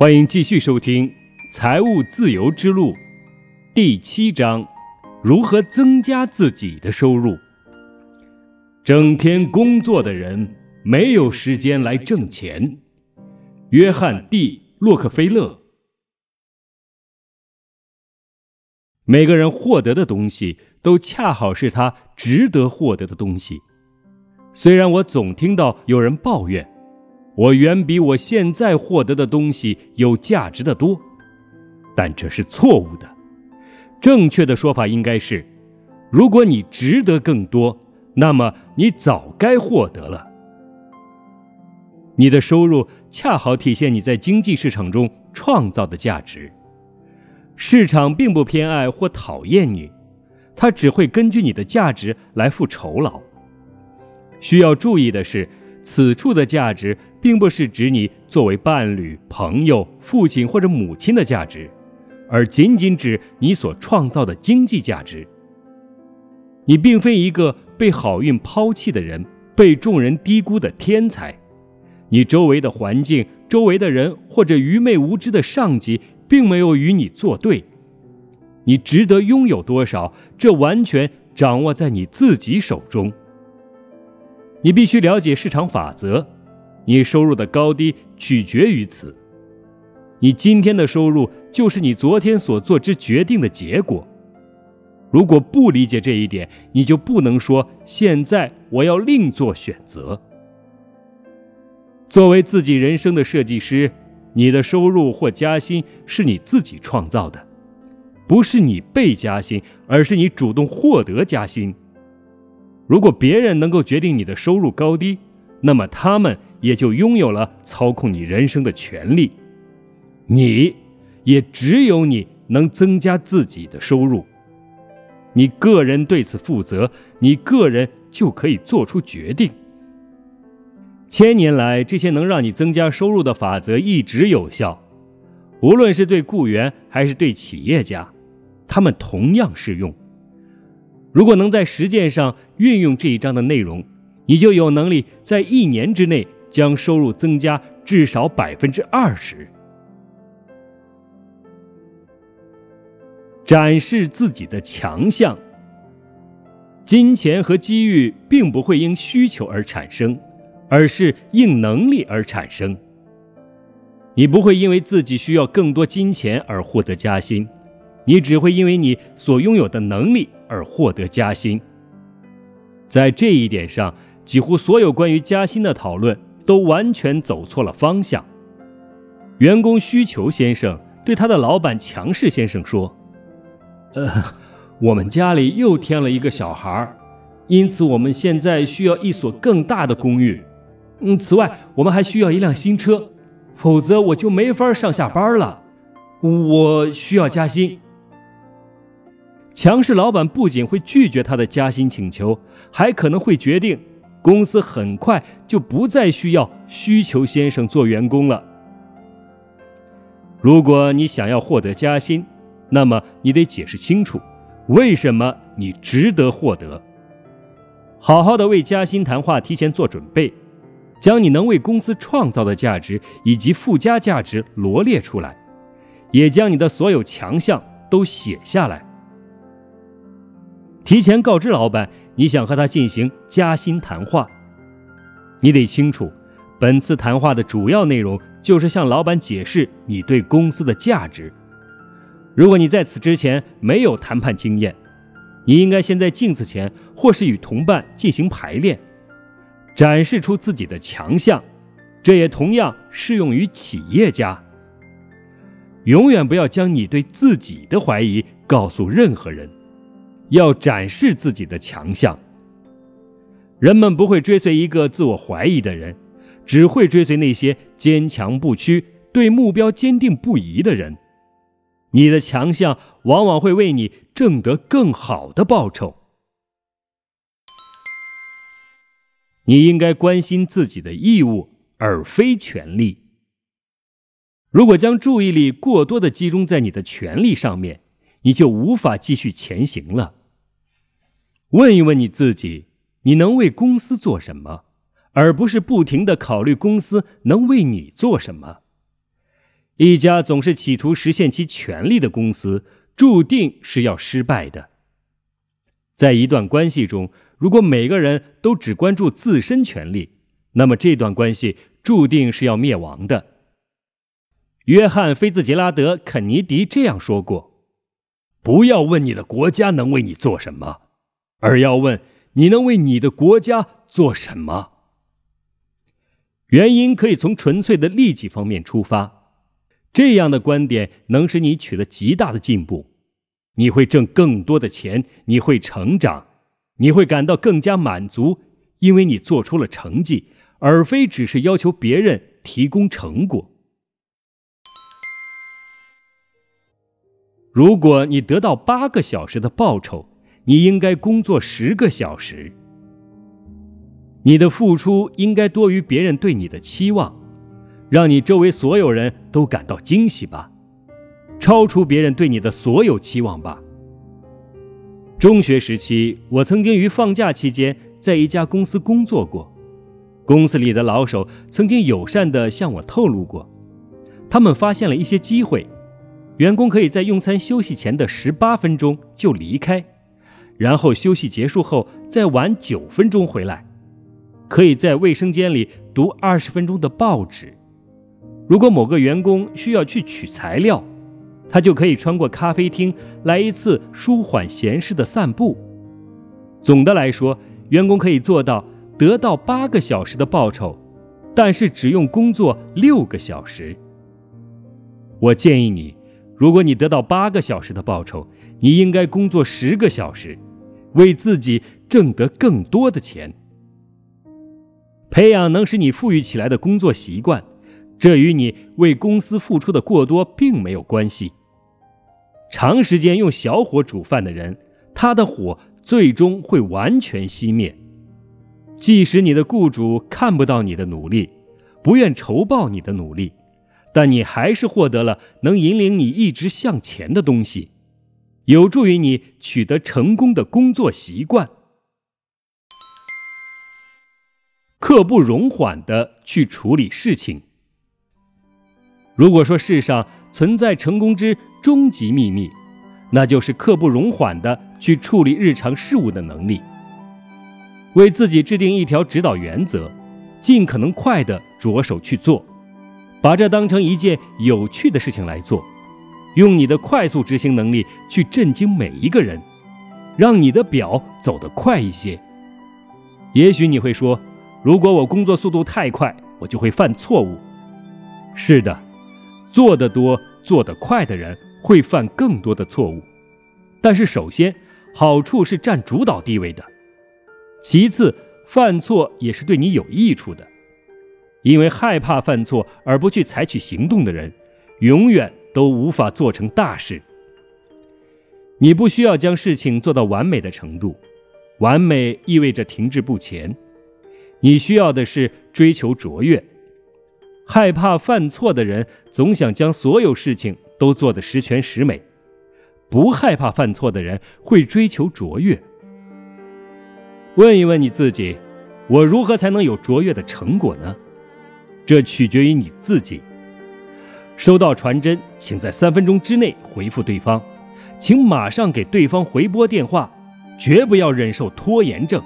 [0.00, 1.08] 欢迎继续收听
[1.50, 2.92] 《财务自由之路》
[3.74, 4.64] 第七章：
[5.24, 7.36] 如何增加自己的收入。
[8.84, 10.54] 整天工作的人
[10.84, 12.78] 没有时间来挣钱。
[13.70, 15.62] 约翰 ·D· 洛克菲勒。
[19.04, 23.58] 每个人获得的东西，都恰好是他值得获得的东西。
[24.52, 26.77] 虽然我总听到有人抱怨。
[27.38, 31.00] 我远比我现在获得的东西有价值的多，
[31.94, 33.08] 但这是错误的。
[34.00, 35.46] 正确的说法应该是：
[36.10, 37.78] 如果你值得更多，
[38.14, 40.26] 那么你早该获得了。
[42.16, 46.52] 你的收入恰好体现你在经济市场中创造的价值。
[47.54, 49.88] 市场并不偏爱或讨厌你，
[50.56, 53.20] 它只会根据你的价值来付酬劳。
[54.40, 55.48] 需要注意的是。
[55.82, 61.70] 此处的价值，并不是指你作为伴侣、朋友、父亲或者母亲的价值，
[62.28, 65.26] 而仅仅指你所创造的经济价值。
[66.66, 69.24] 你并非一个被好运抛弃的人，
[69.56, 71.34] 被众人低估的天才。
[72.10, 77.64] 你周围的环境、周围的人或者愚昧无知的上级，并没有与你作对。
[78.64, 83.10] 你值得拥有多少，这完全掌握在你自己手中。
[84.62, 86.26] 你必须了解市场法则，
[86.84, 89.14] 你收入的高低取决于此。
[90.20, 94.06] 你今天的收入就是你昨天所做之决定的结果。
[95.10, 100.20] 如果不理解这一点，你就不能说现在我要另做选择。
[102.08, 103.90] 作为自己人生的设计师，
[104.32, 107.46] 你的收入或加薪是你自己创造的，
[108.26, 111.74] 不是你被加薪，而是你主动获得加薪。
[112.88, 115.18] 如果别人能够决定你的收入高低，
[115.60, 119.30] 那么他们也就拥有了操控你人生的权利。
[120.26, 120.74] 你，
[121.22, 124.24] 也只有你能增加自己的收入。
[125.34, 129.50] 你个人对此负责，你个人就可以做出决定。
[131.10, 134.82] 千年来，这些能让你增加收入的法则一直有效，
[135.60, 138.10] 无论是对雇员还是对企业家，
[138.66, 139.94] 他们同样适用。
[141.18, 143.82] 如果能在实践上运用这一章的内容，
[144.26, 149.48] 你就有能力在一年之内将收入增加至少百分之二十。
[153.44, 155.36] 展示自己的强项。
[156.84, 160.16] 金钱和机遇并不会因需求而产生，
[160.68, 162.78] 而是因能力而产生。
[164.14, 167.48] 你不会因为自己需要更多金钱而获得加薪，
[168.04, 170.28] 你只会因为你所拥有的能力。
[170.48, 171.60] 而获得加薪，
[172.88, 173.94] 在这一点上，
[174.24, 178.24] 几乎所有关于加薪的讨论都完全走错了方向。
[179.38, 182.96] 员工需求先生对他的老板强势先生说
[183.94, 184.10] ：“呃，
[184.80, 186.92] 我们家里又添了一个小孩，
[187.46, 190.42] 因此我们现在需要一所更大的公寓。
[191.00, 193.10] 嗯，此外，我们还需要一辆新车，
[193.54, 195.62] 否则我就没法上下班了。
[196.20, 197.78] 我需要加薪。”
[199.60, 202.38] 强势老板不仅会拒绝他的加薪请求，
[202.70, 203.76] 还可能会决定
[204.22, 208.40] 公司很快就不再需要需求先生做员工了。
[210.40, 212.24] 如果你想要获得加薪，
[212.68, 214.20] 那么你得解释清楚
[214.68, 216.80] 为什么你值得获得。
[217.98, 220.32] 好好的为加薪谈话提前做准备，
[221.00, 225.36] 将你能为公司创造的价值以及附加价值罗列出来，
[226.12, 228.84] 也将你的所有强项都写下来。
[230.88, 234.26] 提前告知老板你想和他进行加薪谈话，
[235.38, 236.10] 你得清楚，
[236.58, 241.30] 本次谈话的主要内容就是向老板解释你对公司的价值。
[242.34, 244.74] 如果你在此之前没有谈判经验，
[245.44, 248.80] 你应该先在镜子前或是与同伴进行排练，
[249.74, 251.44] 展示出自己的强项。
[252.02, 254.42] 这也同样适用于企业家。
[255.84, 259.50] 永远不要将你对自己的怀疑告诉任何人。
[260.30, 262.18] 要展示自己的强项。
[263.58, 265.96] 人们不会追随一个自我怀疑的人，
[266.46, 270.96] 只会追随那些坚强不屈、对目标坚定不移的人。
[271.90, 275.96] 你的强项往往会为你挣得更好的报酬。
[279.46, 283.04] 你应该关心自己的义务，而非权利。
[284.50, 287.80] 如果将注意力过多的集中在你的权利上面，
[288.22, 290.14] 你就无法继续前行了。
[291.50, 292.66] 问一问你自己，
[293.02, 294.64] 你能为公司做什么，
[295.12, 298.60] 而不是不停的考虑公司能为你做什么。
[299.76, 304.70] 一家总是企图实现其权利的公司，注定是要失败的。
[305.96, 310.18] 在一段关系中，如果每个人都只关注自身权利，
[310.52, 313.26] 那么这段关系注定是要灭亡的。
[314.66, 317.64] 约翰·菲兹杰拉德·肯尼迪这样说过
[318.42, 320.82] ：“不要问你的国家能为你做什么，
[321.40, 322.00] 而要问
[322.34, 324.72] 你能为你的国家做什么。”
[326.48, 329.16] 原因可以从纯粹的利己方面出发。
[329.92, 332.86] 这样的观点能使你取得极大的进步，
[333.56, 336.26] 你会挣更多的钱，你会成长，
[336.76, 338.40] 你会感到更加满足，
[338.78, 340.28] 因为你做出了成绩，
[340.60, 343.50] 而非只是要求别人提供成果。
[347.52, 350.07] 如果你得到八个小时的报酬，
[350.48, 352.50] 你应该工作十个小时。
[354.22, 357.14] 你的付出应该多于别人对你的期望。
[357.90, 360.50] 让你周围所有人都感到惊喜吧，
[361.38, 363.62] 超出别人对你的所有期望吧。
[365.18, 369.50] 中学时期，我曾经于放假期间在一家公司工作过，
[370.24, 373.46] 公司里的老手曾经友善地向我透露过，
[374.30, 375.66] 他们发现了一些机会，
[376.38, 379.82] 员工可以在用餐休息前的十八分钟就离开，
[380.58, 383.64] 然后休息结束后再晚九分钟回来，
[384.48, 387.54] 可以在卫生间里读二十分钟的报纸。
[388.48, 390.82] 如果某个员工需要去取材料，
[391.48, 395.56] 他就可以穿过咖啡厅来一次舒缓闲适的散步。
[396.60, 397.38] 总的来说，
[397.68, 398.64] 员工可以做到
[398.98, 400.76] 得到八个小时的报酬，
[401.34, 403.76] 但是只用工作六个小时。
[405.20, 405.94] 我建议你，
[406.36, 408.26] 如果你得到八个小时的报酬，
[408.60, 410.38] 你应该工作十个小时，
[410.98, 413.32] 为自己挣得更多的钱，
[415.10, 417.42] 培养能使你富裕起来的工作习惯。
[417.98, 421.32] 这与你为公司付出的过多并没有关系。
[422.50, 424.56] 长时间用小火煮饭的人，
[424.94, 427.76] 他的火最终会完全熄灭。
[428.76, 431.30] 即使你的雇主看不到你的努力，
[431.82, 433.32] 不愿酬报你的努力，
[433.92, 437.70] 但你还是获得了能引领你一直向前的东西，
[438.48, 441.50] 有助于你取得成功的工作习惯。
[444.78, 447.42] 刻不容缓地去处理事情。
[449.14, 452.48] 如果说世上存在成功之终极秘密，
[453.10, 456.62] 那就是刻不容缓的去处理日常事务的能力。
[457.96, 459.92] 为自己制定一条指导原则，
[460.40, 462.42] 尽可能快的着手去做，
[463.20, 465.62] 把这当成一件有趣的事情来做，
[466.34, 469.40] 用你的快速执行能力去震惊每一个人，
[470.16, 472.18] 让你的表走得快一些。
[473.34, 474.18] 也许你会说，
[474.62, 477.36] 如果我工作速度太快，我就会犯错误。
[478.34, 478.78] 是的。
[479.50, 483.02] 做得多、做得快的人会犯更多的错误，
[483.80, 484.54] 但是首先，
[484.94, 486.62] 好处是占主导地位的；
[487.62, 488.14] 其次，
[488.46, 490.46] 犯错也是对你有益处的，
[491.42, 494.30] 因为害怕犯错而不去采取行动的人，
[494.80, 497.02] 永远都无法做成大事。
[498.58, 500.94] 你不需要将事情做到完美的程度，
[501.58, 503.56] 完美意味着停滞不前，
[504.38, 506.40] 你需要的是追求卓越。
[507.44, 512.00] 害怕犯错的人总想将所有事情都做得十全十美，
[512.88, 515.60] 不害怕犯错的人会追求卓越。
[517.34, 518.36] 问一问你自己：
[518.86, 520.94] 我如何才能有卓越的成果呢？
[521.84, 523.20] 这取决于你自己。
[524.38, 527.42] 收到传真，请在三分钟之内回复对方，
[527.98, 530.08] 请马上给对方回拨电话，
[530.56, 532.22] 绝不要忍受拖延症。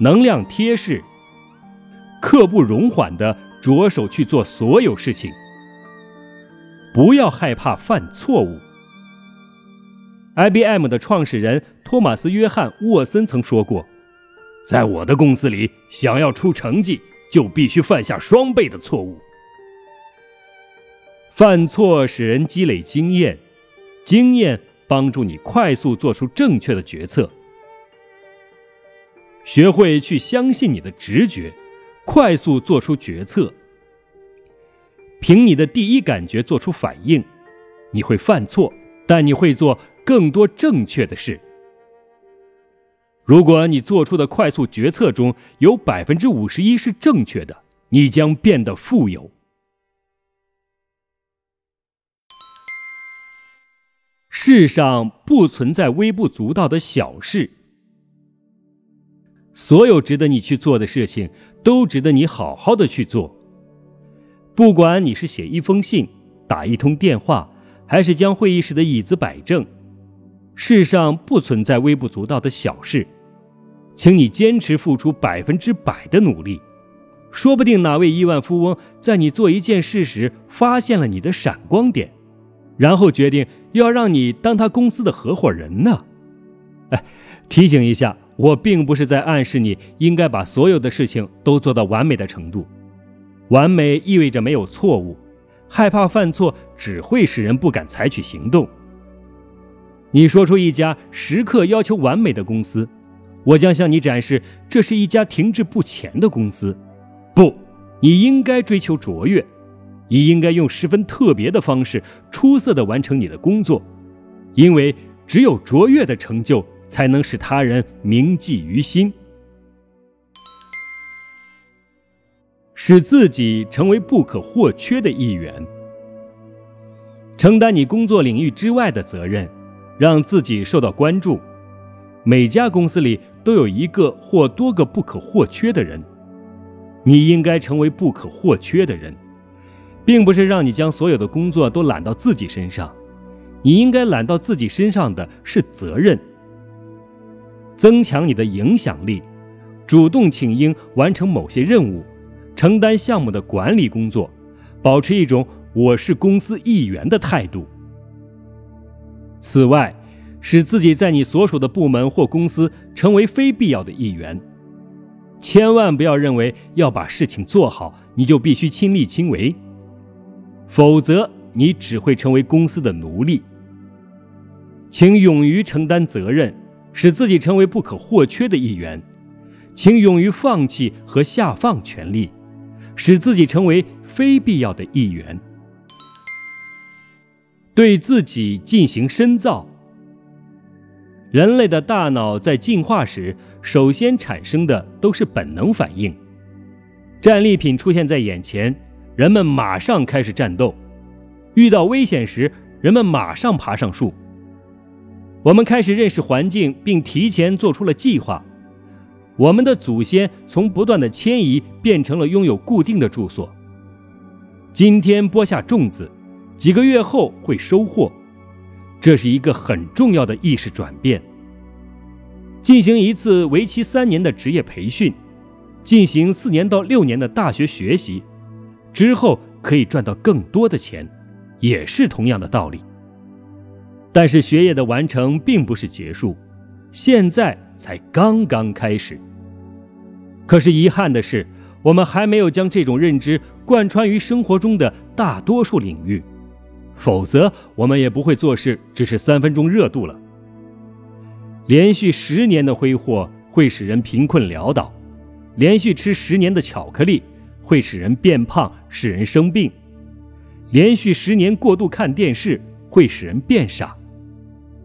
[0.00, 1.04] 能量贴士。
[2.20, 5.30] 刻不容缓地着手去做所有事情，
[6.92, 8.58] 不要害怕犯错误。
[10.34, 13.86] IBM 的创始人托马斯·约翰·沃森曾说过
[14.66, 17.00] ：“在我的公司里，想要出成绩，
[17.30, 19.16] 就必须犯下双倍的错误。
[21.38, 23.38] 犯错使人积累经验，
[24.02, 27.30] 经验帮助你快速做出正确的决策。
[29.44, 31.54] 学会去相信你的直觉。”
[32.04, 33.52] 快速做出决策，
[35.20, 37.22] 凭你的第一感觉做出反应，
[37.92, 38.72] 你会犯错，
[39.06, 41.38] 但你会做更多正确的事。
[43.24, 49.30] 如果你做出的快速决策中有百分之五十一是正确的，你将变得富有。
[54.40, 57.50] 世上不存在微不足道的小事。
[59.52, 61.28] 所有值得你去做的事情，
[61.64, 63.36] 都值得你好好的去做。
[64.54, 66.08] 不管你是写一封信、
[66.46, 67.50] 打一通电话，
[67.84, 69.66] 还是将会议室的椅子摆正，
[70.54, 73.04] 世上不存在微不足道的小事。
[73.96, 76.60] 请你坚持付出百分之百的努力，
[77.32, 82.12] 说不定哪位亿万富翁在你做一件事时发现了你的闪光点，
[82.78, 86.04] 然后决定要让你当他公司的合伙人呢。
[86.90, 87.04] 哎，
[87.50, 92.66] 提醒一下，我并不是在暗示你应该把所有的事情都做到完美的程度。
[93.48, 95.16] 完美意味着没有错误，
[95.68, 98.66] 害怕犯错只会使人不敢采取行动。
[100.10, 102.88] 你说出一家时刻要求完美的公司。
[103.44, 106.76] 我将向你展示，这是一家停滞不前的公司。
[107.34, 107.54] 不，
[108.00, 109.44] 你应该追求卓越，
[110.08, 113.82] 你应该用十分特别的方式，出色的完成你的工作，
[114.54, 114.94] 因为
[115.26, 119.12] 只有卓越的成就，才能使他人铭记于心，
[122.74, 125.52] 使自己成为不可或缺的一员，
[127.36, 129.46] 承担你工作领域之外的责任，
[129.98, 131.38] 让自己受到关注。
[132.24, 136.02] 每家公司里都有一个或多个不可或缺的人，
[137.04, 139.14] 你应该成为不可或缺的人，
[140.08, 142.90] 并不是让你将所有的工作都揽到自己身上，
[143.60, 146.18] 你应该揽到自己身上的是责任，
[147.76, 149.22] 增强你的影响力，
[149.86, 152.02] 主动请缨完成某些任务，
[152.56, 154.30] 承担项目的管理工作，
[154.80, 157.66] 保持一种我是公司一员的态度。
[159.38, 159.94] 此外。
[160.40, 164.40] 使自己在你所属的部门或公司成为非必要的一员，
[165.40, 169.52] 千万不要认为要把事情做好，你就必须亲力亲为，
[170.68, 173.42] 否则你只会成为公司的奴隶。
[174.90, 176.54] 请勇于承担责任，
[176.92, 179.00] 使自己成为不可或缺的一员；
[179.74, 182.30] 请勇于放弃和下放权力，
[182.94, 185.38] 使自己成为非必要的一员。
[187.74, 189.68] 对自己进行深造。
[191.30, 196.16] 人类的大脑在进化时，首先产生的都是本能反应。
[197.20, 198.74] 战利品出现在眼前，
[199.18, 200.72] 人们马上开始战斗；
[201.54, 204.14] 遇到危险时，人们马上爬上树。
[205.42, 208.40] 我们开始认识环境，并提前做出了计划。
[209.36, 213.52] 我们的祖先从不断的迁移变成了拥有固定的住所。
[214.72, 216.08] 今天播下种子，
[216.56, 218.12] 几个月后会收获。
[219.00, 221.20] 这是一个很重要的意识转变。
[222.62, 225.12] 进行一次为期三年的职业培训，
[225.82, 228.22] 进行四年到六年的大学学习，
[228.92, 231.08] 之后可以赚到更多的钱，
[231.60, 232.80] 也是同样的道理。
[234.12, 236.36] 但是学业的完成并不是结束，
[236.90, 239.20] 现在才刚刚开始。
[240.46, 241.46] 可是遗憾的是，
[241.82, 246.22] 我们还没有将这种认知贯穿于生活中的大多数领域。
[246.94, 250.18] 否则，我们也不会做事只是三分钟热度了。
[251.66, 254.92] 连续十年的挥霍会使人贫困潦倒，
[255.56, 257.22] 连续吃十年的巧克力
[257.68, 259.70] 会使人变胖，使人生病。
[260.70, 262.58] 连续十年过度看电视
[262.88, 263.94] 会使人变傻。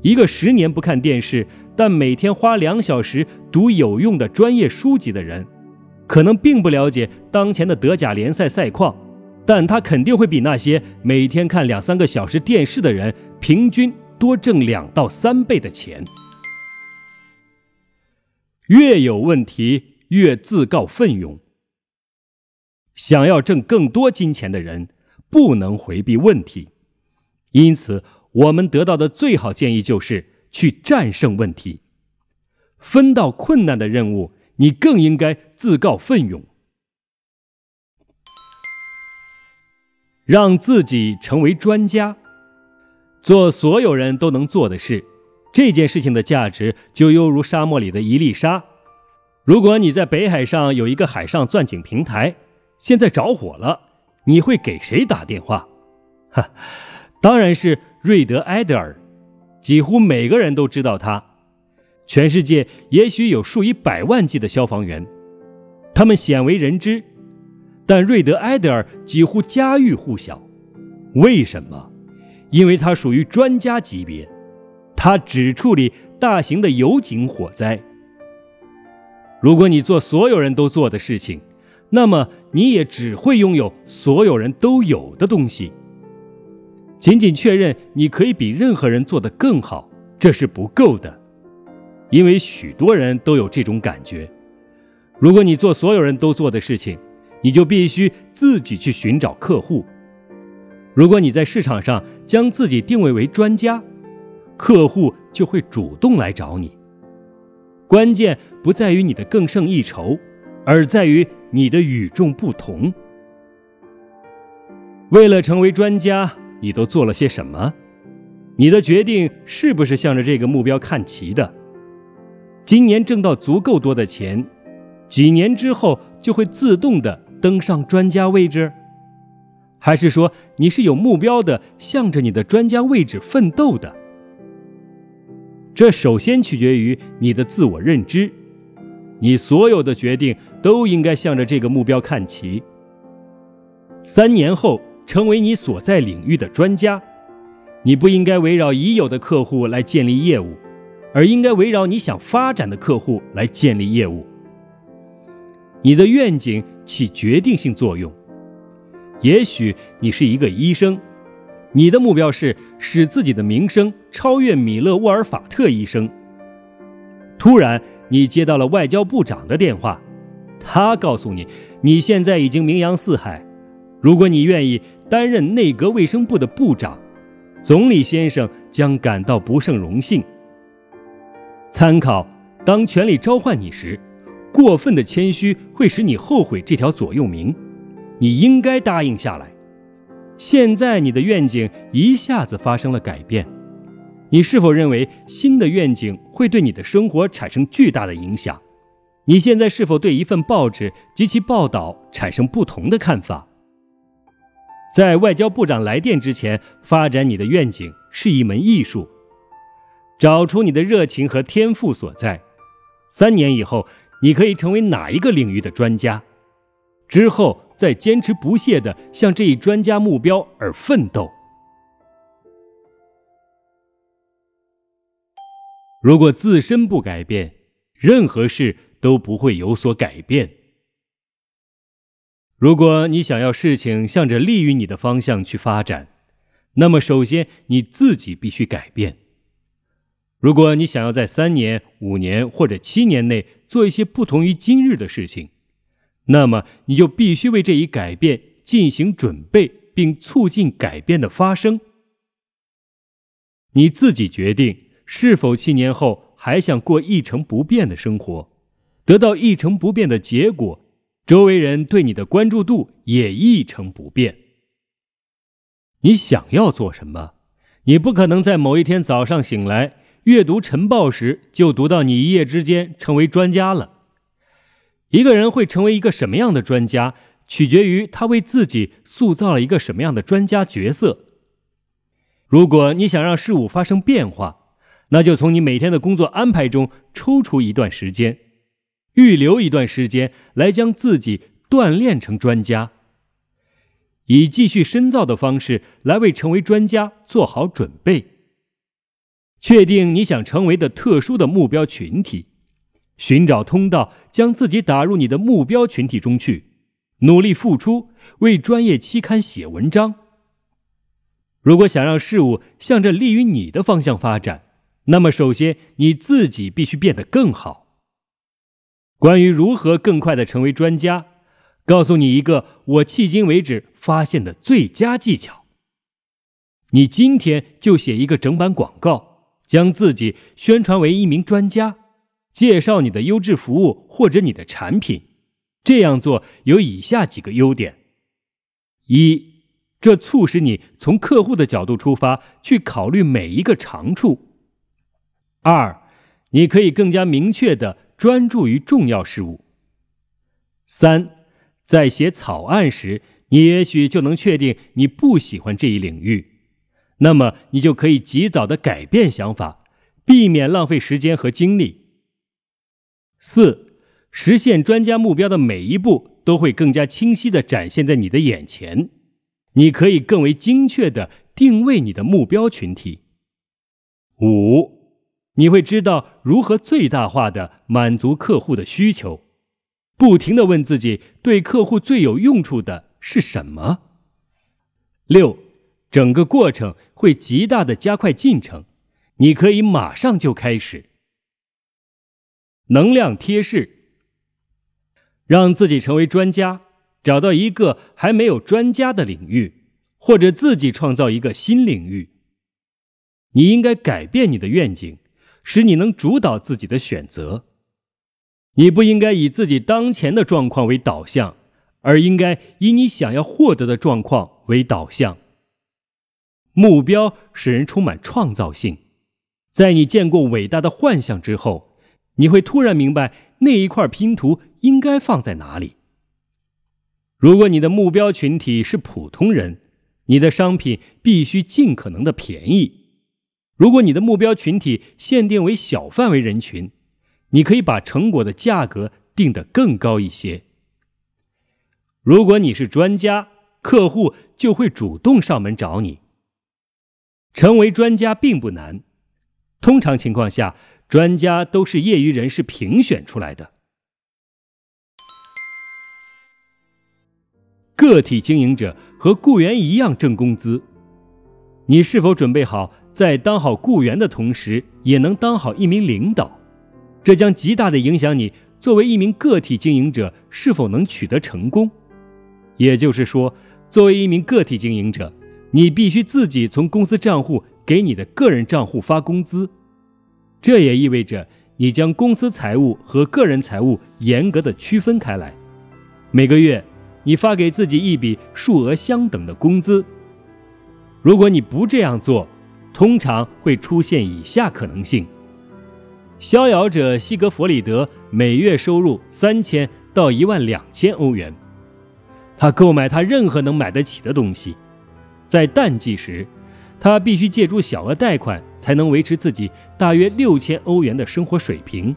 [0.02, 1.48] 一个十年不看电视，
[1.78, 5.48] 但每天花两小时读有用的专业书籍的人，
[6.06, 8.94] 可能并不了解当前的德甲联赛赛况。
[9.46, 16.04] 但他肯定会比那些每天看两三个小时电视的人平均多挣两到三倍的钱。
[18.68, 21.40] 越有问题，越自告奋勇。
[22.96, 24.90] 想要挣更多金钱的人，
[25.30, 26.70] 不能回避问题。
[27.52, 31.82] 因此，我们得到的最好建议就是去战胜问题。
[32.78, 36.44] 分到困难的任务，你更应该自告奋勇。
[40.26, 42.18] 让自己成为专家，
[43.22, 45.04] 做所有人都能做的事。
[45.52, 48.64] 这件事情的价值就犹如沙漠里的一粒沙。
[49.44, 52.36] 如果你在北海上有一个海上钻井平台，
[52.84, 53.80] 现在着火了，
[54.26, 55.66] 你会给谁打电话？
[56.30, 56.50] 哈，
[57.24, 59.00] 当然是瑞德·埃德尔。
[59.62, 61.24] 几乎每个人都知道他。
[62.06, 65.08] 全世界也许有数以百万计的消防员，
[65.96, 67.02] 他们鲜为人知。
[67.86, 70.44] 但瑞德·埃德尔几乎家喻户晓，
[71.16, 71.90] 为什么？
[72.50, 74.28] 因为他属于专家级别，
[74.94, 77.82] 他只处理大型的油井火灾。
[79.42, 81.40] 如果你做所有人都做的事情，
[81.96, 85.72] 那么你也只会拥有所有人都有的东西。
[86.98, 91.22] 仅仅确认你可以比任何人做得更好，这是不够的，
[92.10, 94.28] 因为许多人都有这种感觉。
[95.20, 96.98] 如果你做所有人都做的事情，
[97.44, 99.86] 你就必须自己去寻找客户。
[100.96, 103.84] 如果你在市场上将自己定位为专家，
[104.58, 106.76] 客户就会主动来找你。
[107.86, 110.18] 关键不在于你的更胜一筹，
[110.66, 112.94] 而在于你的与众不同。
[115.10, 117.74] 为了成为专家，你都做了些什么？
[118.56, 121.54] 你的决定是不是向着这个目标看齐的？
[122.66, 124.46] 今年挣到足够多的钱，
[125.08, 128.72] 几年之后就会自动的登上专家位置？
[129.80, 133.94] 还是说你是有目标的，向着你的专家位置奋斗的？
[135.76, 138.32] 这首先取决于你的自我认知。
[139.24, 142.62] 你所有的决定都应该向着这个目标看齐。
[144.04, 147.02] 三年后成为你所在领域的专家，
[147.84, 150.58] 你不应该围绕已有的客户来建立业务，
[151.14, 154.28] 而应该围绕你想发展的客户来建立业务。
[155.82, 158.12] 你的愿景起决定性作用。
[159.22, 161.00] 也许你是一个医生。
[161.72, 166.10] 你的目标是使自己的名声超越米勒沃尔法特医生。
[167.44, 170.00] 突然，你接到了外交部长的电话，
[170.62, 171.46] 他告诉你，
[171.82, 173.46] 你现在已经名扬四海。
[174.00, 176.98] 如果你愿意担任内阁卫生部的部长，
[177.62, 180.24] 总理先生将感到不胜荣幸。
[181.70, 182.26] 参考：
[182.64, 184.00] 当权力召唤你时，
[184.54, 187.54] 过分的谦虚会使你后悔这条座右铭。
[188.20, 189.52] 你应该答应下来。
[190.38, 193.46] 现在你的愿景一下子发生了改变，
[194.34, 198.60] 你是否认为新的愿景会对你的生活产生巨大的影响？
[199.26, 203.48] 你现在是否对一份报纸及其报道产生不同的看法？
[204.96, 209.08] 在外交部长来电之前，发展你的愿景是一门艺术，
[210.18, 212.42] 找出你的热情和天赋所在。
[213.12, 213.86] 三年以后，
[214.24, 216.24] 你可以成为哪一个领域的专家？
[217.08, 217.62] 之后。
[217.76, 221.30] 再坚持不懈地向这一专家目标而奋斗。
[226.04, 227.56] 如果自身不改变，
[227.94, 230.58] 任何事都不会有所改变。
[232.58, 236.10] 如果你想要事情向着利于你的方向去发展，
[236.74, 239.20] 那么首先你自己必须改变。
[240.40, 245.52] 如果你想要在三年、五年或者七年内做一些不同于今日的事情，
[246.26, 251.80] 那么你就必须为这一改变进行准备，并促进改变的发生。
[253.72, 258.50] 你自己决定是否七年后还想过一成不变的生活，
[259.06, 260.86] 得到一成不变的结果，
[261.26, 264.38] 周围人对你的关注度也一成不变。
[266.02, 267.34] 你想要做什么？
[267.86, 274.00] 你不可能在某一天早上醒来阅读晨报时就读到你一夜之间成为专家了。
[275.10, 277.14] 一个人会成为一个什么样的专家，
[277.46, 281.26] 取决于他为自己塑造了一个什么样的专家角色。
[282.48, 284.63] 如果你想让事物发生变化，
[285.14, 288.40] 那就从你每天的工作安排中抽出一段时间，
[289.14, 292.92] 预留一段时间来将自己锻炼成专家，
[294.26, 298.26] 以继续深造的方式来为成为专家做好准备。
[299.60, 302.48] 确定你想成为的特殊的目标群体。
[303.16, 306.72] 寻找通道，将自己打入你的目标群体中去，
[307.20, 310.16] 努力付出，为专业期刊写文章。
[311.62, 314.64] 如果想让事物向着利于你的方向发展，
[315.06, 318.00] 那么首先你自己必须变得更好。
[319.20, 321.28] 关于如何更快的成为专家，
[321.86, 325.66] 告诉你一个我迄今为止发现的最佳技巧：
[326.92, 331.98] 你今天就写一个整版广告，将自己宣传为一名专家。
[332.52, 335.30] 介绍你的优质服务或者你的产品，
[335.84, 337.98] 这样做有以下几个优点：
[339.08, 339.64] 一，
[340.00, 344.53] 这促使你从客户的角度出发去考虑每一个长处；
[345.64, 346.04] 二，
[346.52, 349.66] 你可以更加明确的专注于重要事物；
[350.86, 351.30] 三，
[351.86, 356.60] 在写草案时，你也许就能确定你不喜欢这一领域，
[357.20, 359.80] 那么你就可以及早的改变想法，
[360.26, 362.02] 避免浪费时间和精力。
[363.40, 363.98] 四，
[364.32, 369.10] 实现专家目标的每一步都会更加清晰地展现在你的眼前，
[369.74, 373.20] 你可以更为精确地定位你的目标群体。
[374.42, 374.93] 五，
[375.56, 379.46] 你会知道如何最大化的满足客户的需求，
[380.18, 384.00] 不停的问自己对客户最有用处的是什么。
[385.28, 385.58] 六，
[386.10, 388.86] 整个过程会极大的加快进程，
[389.38, 391.06] 你可以马上就开始。
[392.88, 393.90] 能量贴士：
[395.46, 396.82] 让自己成为专家，
[397.22, 399.86] 找到一个还没有专家的领域，
[400.18, 402.30] 或者自己创造一个新领域。
[403.52, 405.18] 你应该改变你的愿景，
[405.64, 407.66] 使你能主导自己的选择。
[408.76, 411.56] 你不应该以自己当前的状况为导向，
[412.02, 415.38] 而应该以你想要获得的状况为导向。
[416.74, 418.98] 目标使人充满创造性。
[419.72, 421.98] 在你见过伟大的幻象之后，
[422.36, 425.96] 你会突然明白那一块拼图应该放在哪里。
[427.38, 429.82] 如果你的目标群体是普通人，
[430.26, 433.03] 你的商品必须尽可能的便宜；
[433.76, 436.92] 如果你的目标群体限定为小范围人群，
[437.50, 440.64] 你可以把成果的价格定得更高一些。
[442.22, 443.50] 如果你是专家，
[443.82, 446.20] 客户就会主动上门找你。
[447.54, 449.04] 成为专家并不难，
[449.82, 450.76] 通常情况下，
[451.08, 453.74] 专家都是业余人士评选出来的。
[457.96, 460.82] 个体经营者和雇员一样挣工资，
[461.88, 466.60] 你是否准备好在当好雇员的同时，也能当好一名领导？
[467.24, 471.90] 这将极大的影响你作为一名个体经营者是否能取得成功。
[472.78, 473.54] 也就是说，
[473.90, 475.32] 作为一名个体经营者。
[475.76, 479.68] 你必须自己从公司账户给你的个人账户发工资，
[480.62, 481.48] 这也意味着
[481.78, 485.52] 你将公司财务和个人财务严格的区分开来。
[486.30, 486.86] 每个月，
[487.24, 490.06] 你发给自己一笔数额相等的工资。
[491.24, 492.48] 如果你不这样做，
[492.94, 495.26] 通常会出现以下可能性：
[496.38, 501.54] 逍遥者西格弗里德每月收入三千到一万两千欧元，
[502.56, 504.78] 他购买他任何能买得起的东西。
[505.48, 506.46] 在淡季时，
[507.00, 512.16] 他必须借助小额贷款才能维持自己大约六千欧元的生活水平。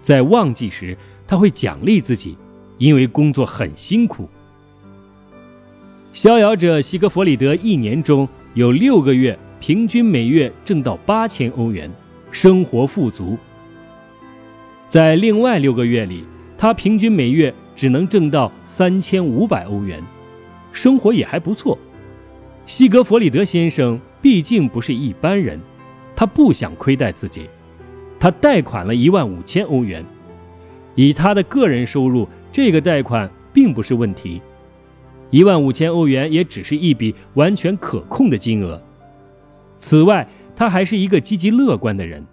[0.00, 2.36] 在旺季时，他会奖励自己，
[2.78, 4.28] 因为工作很辛苦。
[6.12, 11.88] 逍遥者西格弗里德一年中有六个月平均每月挣到八千欧元，
[12.32, 13.38] 生活富足。
[14.88, 16.24] 在另外六个月里，
[16.58, 20.02] 他平均每月只能挣到三千五百欧元，
[20.72, 21.78] 生活也还不错。
[22.66, 25.60] 西格弗里德先生毕竟不是一般人，
[26.16, 27.48] 他不想亏待自己，
[28.18, 30.04] 他贷款了一万五千欧元。
[30.96, 34.42] 以他的个人收入，这个贷款并不是问题，
[35.30, 38.82] 一万五千欧元也只是一笔完全可控的金额。
[39.82, 42.24] 此外，他还是一个积极乐观的人。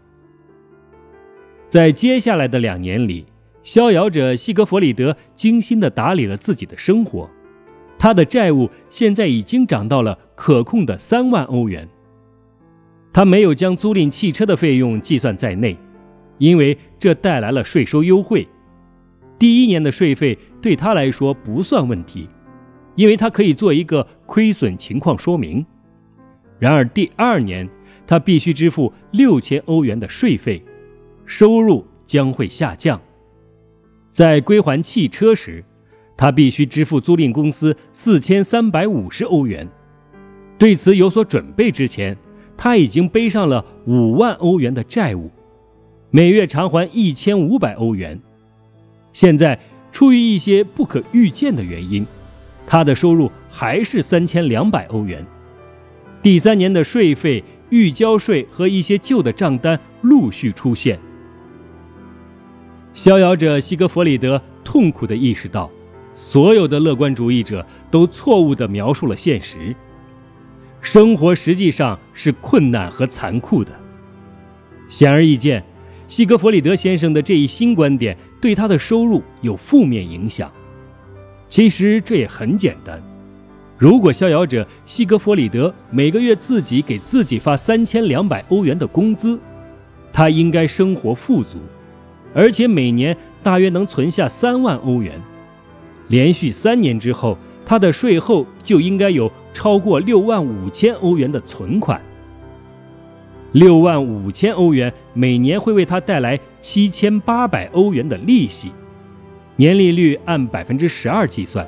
[1.68, 3.26] 在接下来的两年里，
[3.64, 7.28] 逍遥者西格弗里德精心地打理了自己的生活。
[7.98, 11.90] 他的债务现在已经涨到了可控的三万欧元。
[13.12, 15.76] 他没有将租赁汽车的费用计算在内，
[16.38, 18.48] 因为这带来了税收优惠。
[19.40, 22.30] 第一年的税费对他来说不算问题，
[22.94, 25.66] 因为他可以做一个亏损情况说明。
[26.60, 27.68] 然而第二年，
[28.06, 30.64] 他必须支付六千欧元的税费，
[31.26, 33.02] 收入将会下降。
[34.12, 35.64] 在归还汽车时。
[36.22, 39.66] 他必须支付租赁公司四千三百五十欧元。
[40.58, 42.18] 对此有所准备之前，
[42.58, 45.32] 他已经背上了五万欧元的债务，
[46.12, 48.20] 每月偿还一千五百欧元。
[49.14, 49.58] 现在，
[49.94, 52.06] 出于一些不可预见的原因，
[52.68, 55.26] 他的收入还是三千两百欧元。
[56.22, 61.00] 第三年的税费、预交税和一些旧的账单陆续出现。
[62.94, 65.70] 逍遥者西格弗里德痛苦地意识到。
[66.12, 69.74] 所有的乐观主义者都错误地描述了现实。
[70.82, 73.72] 生活实际上是困难和残酷的。
[74.88, 75.64] 显而易见，
[76.08, 80.52] 西格弗里德先生的这一新观点对他的收入有负面影响。
[81.48, 83.02] 其实这也很简单：
[83.80, 89.40] 如果逍遥者西格弗里德每个月自己给自己发三千两百欧元的工资，
[90.12, 91.60] 他应该生活富足，
[92.34, 95.22] 而且每年大约能存下三万欧元。
[96.10, 102.02] 连续三年之后，他的税后就应该有超过六万五千欧元的存款。
[103.54, 108.74] 六万五千欧元每年会为他带来七千八百欧元的利息，
[109.56, 111.66] 年利率按百分之十二计算。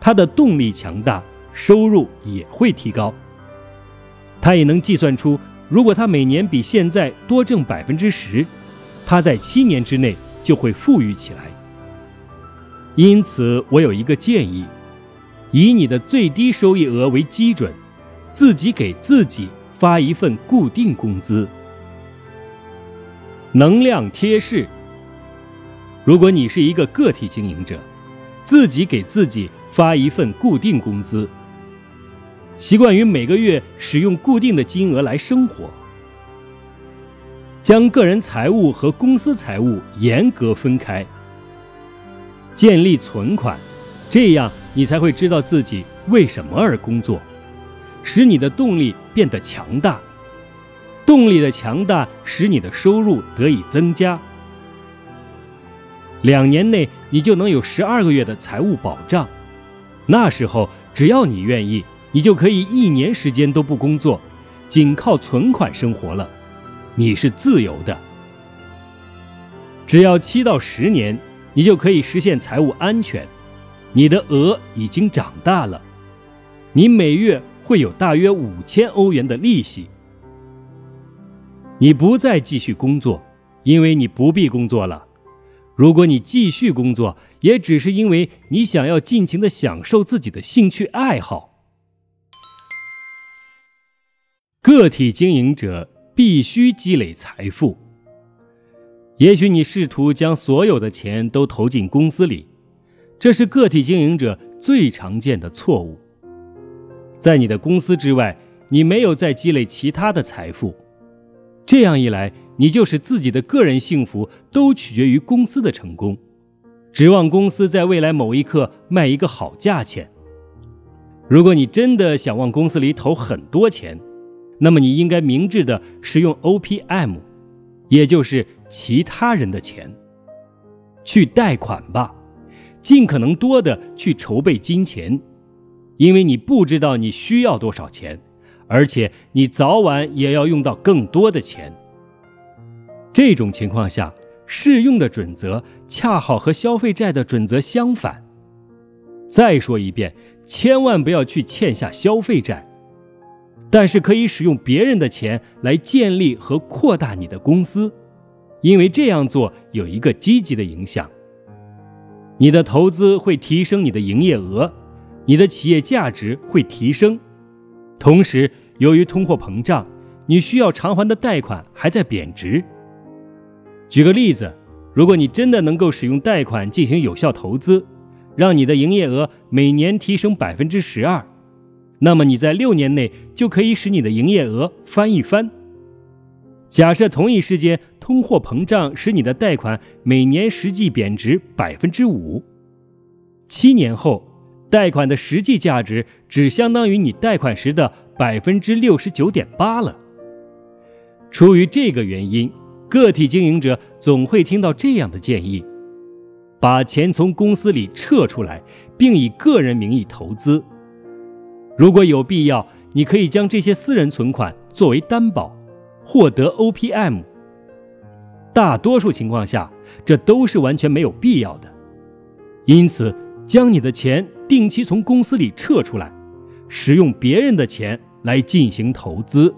[0.00, 3.12] 他的动力强大，收入也会提高。
[4.40, 8.46] 他也能计算出，如果他每年比现在多挣百分之十，
[9.04, 11.44] 他在七年之内就会富裕起来。
[12.94, 14.64] 因此，我有一个建议：
[15.50, 17.72] 以你的最低收益额为基准，
[18.32, 21.46] 自己给自己发一份固定工资。
[23.52, 24.66] 能量贴士：
[26.04, 27.78] 如果你是一个个体经营者，
[28.44, 31.28] 自己给自己发一份固定工资，
[32.58, 35.70] 习惯于每个月使用固定的金额来生活，
[37.62, 41.04] 将个人财务和公司财务严格分开，
[42.54, 43.58] 建立存款，
[44.10, 47.20] 这样你才会知道自己为什么而工作，
[48.02, 50.00] 使你的动力变得强大。
[51.06, 54.18] 动力的强大使你的收入得以增加。
[56.22, 59.26] 两年内你就能有十二个月的财务保障，
[60.10, 64.18] 那时候只要你愿意，你就可以一年时间都不工作，
[64.66, 66.26] 仅靠存款生活了。
[66.94, 67.96] 你是自由的。
[69.86, 71.18] 只要七到十年，
[71.52, 73.28] 你就可以实现财务安全。
[73.92, 75.80] 你的额已经长大了，
[76.72, 79.88] 你每月会有大约五千欧元的利息。
[81.78, 83.22] 你不再继续工作，
[83.62, 85.04] 因为你不必工作了。
[85.76, 91.54] 如果你继续工作，也只是因为你想要尽情的享受自己的兴趣爱好。
[94.62, 97.78] 个体经营者必须积累财富。
[99.18, 102.46] 也许你试图将所有的钱都投进公司里，
[103.18, 105.98] 这是个体经营者最常见的错误。
[107.18, 108.36] 在你的公司之外，
[108.68, 110.74] 你没有再积累其他的财富。
[111.66, 116.16] 这样一来，你就使自己的个人幸福都取决于公司的成功，
[116.92, 120.10] 指望公司在未来某一刻卖一个好价钱。
[121.28, 123.98] 如果你真的想往公司里投很多钱，
[124.58, 127.16] 那么你应该明智的使用 OPM，
[127.88, 129.94] 也就是其他人的钱，
[131.04, 132.14] 去贷款吧，
[132.80, 135.20] 尽可能多的去筹备金钱，
[135.98, 138.18] 因为你不知道你需要多少钱。
[138.70, 141.74] 而且你早晚也要用到更多的钱。
[143.14, 144.12] 这种情况下，
[144.50, 148.24] 适用的准则恰好和消费债的准则相反。
[149.28, 150.14] 再说一遍，
[150.46, 152.66] 千万不要去欠下消费债，
[153.70, 157.92] 但是可以使用别人的钱来建立和扩大你的公司，
[158.62, 161.08] 因为这样做有一个积极的影响：
[162.38, 164.72] 你的投资会提升你的营业额，
[165.26, 167.20] 你的企业价值会提升。
[167.98, 169.86] 同时，由于通货膨胀，
[170.24, 172.64] 你需要偿还的贷款还在贬值。
[173.88, 174.54] 举个例子，
[174.94, 177.84] 如果你真的能够使用贷款进行有效投资，
[178.36, 181.26] 让你的营业额每年提升百分之十二，
[182.00, 185.50] 那么你在六年内就可以使你的营业额翻一番。
[186.68, 192.42] 假设同一时间通货膨胀使你的贷款每年实际贬值百分之五，
[193.48, 194.24] 七年后。
[194.70, 199.96] 贷款的实际价值只相当于你贷款时的百分之六十九点八了。
[201.30, 202.52] 出于这个原因，
[202.88, 205.64] 个体经营者总会听到这样的建议：
[206.60, 208.62] 把钱从公司里撤出来，
[208.96, 210.62] 并以个人名义投资。
[211.76, 215.54] 如果有必要，你可以将这些私人存款作为担保，
[216.04, 217.22] 获得 OPM。
[218.52, 219.70] 大多数情况下，
[220.04, 221.72] 这都是完全没有必要的。
[222.64, 223.14] 因此，
[223.46, 224.26] 将你的钱。
[224.48, 226.10] 定期从公司里撤出来，
[226.68, 229.54] 使用别人的钱来进行投资。